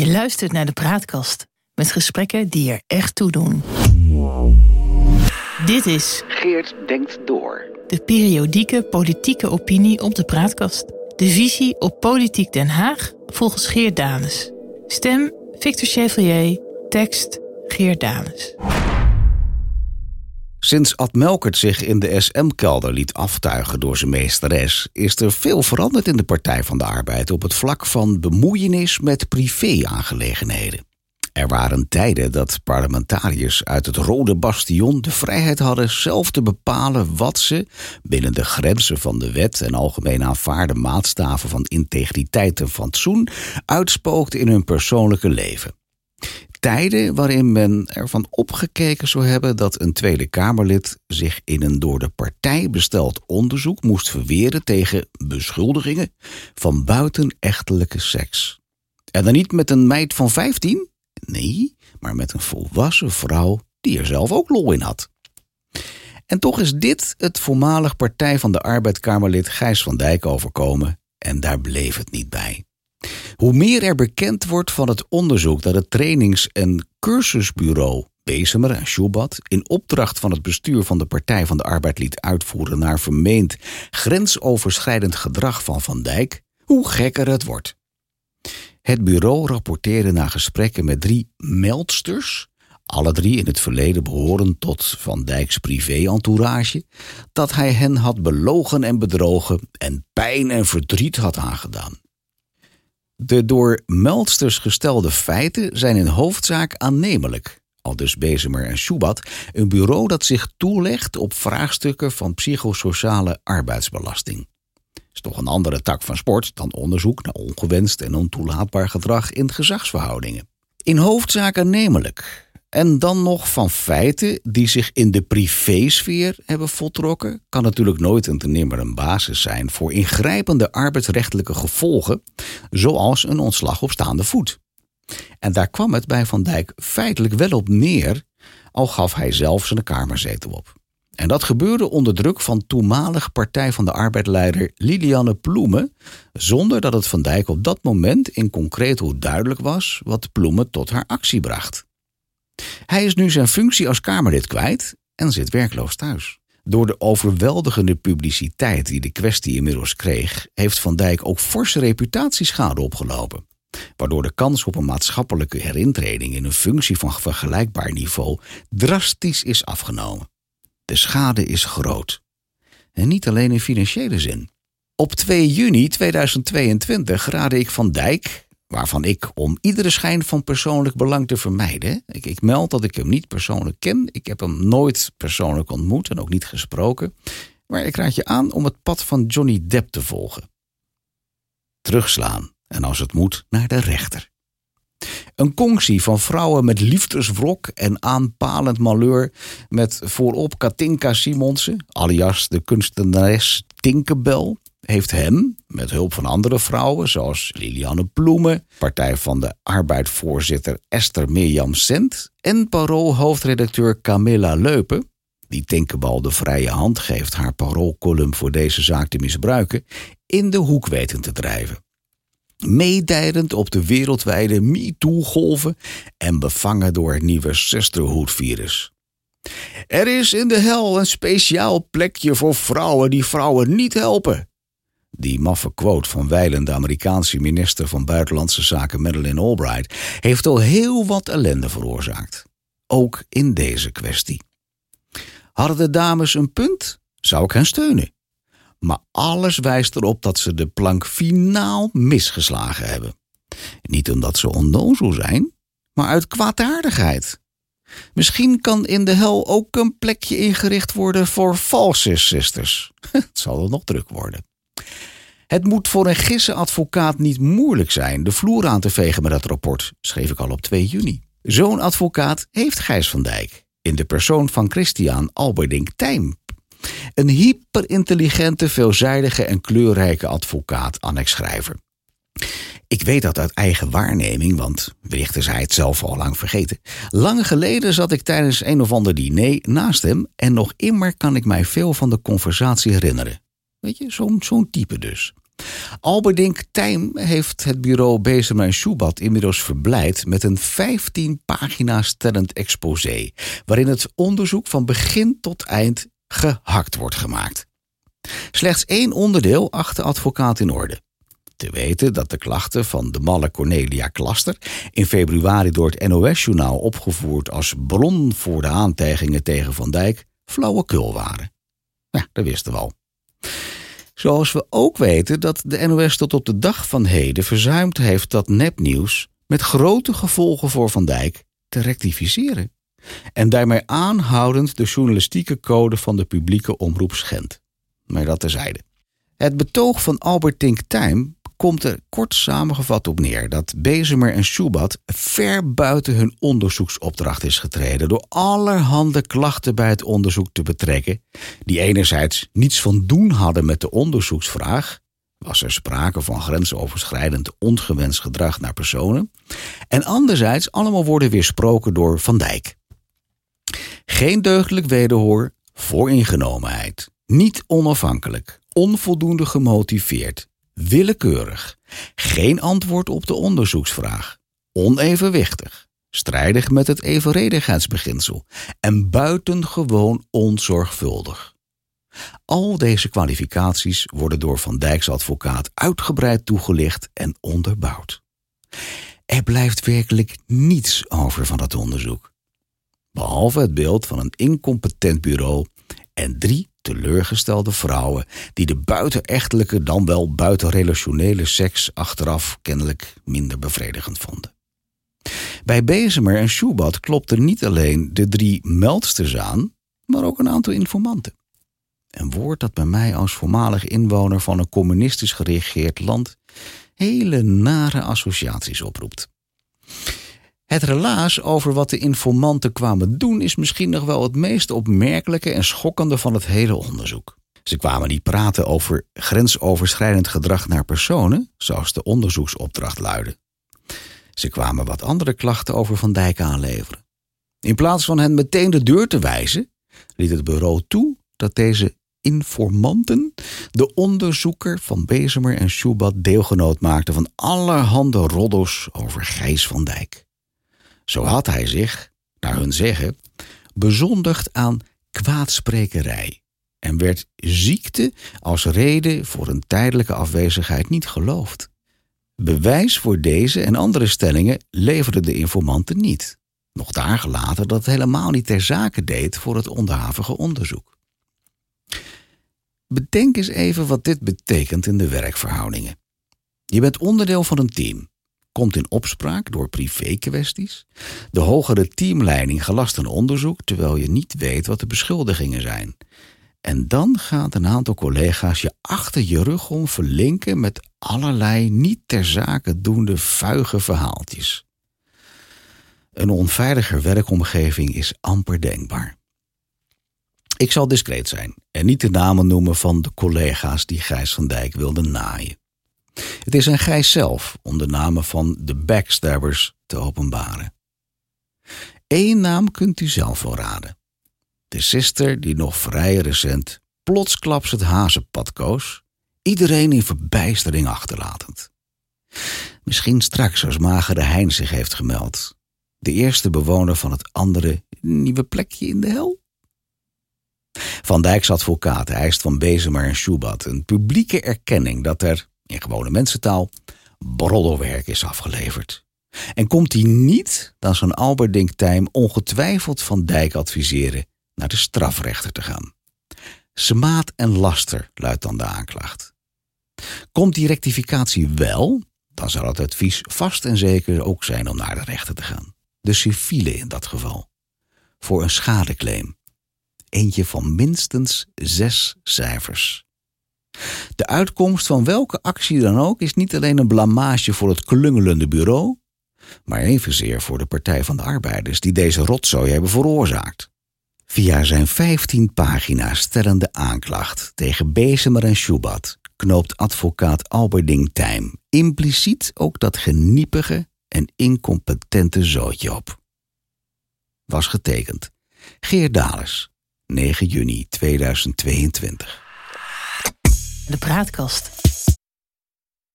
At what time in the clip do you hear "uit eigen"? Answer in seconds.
283.38-283.90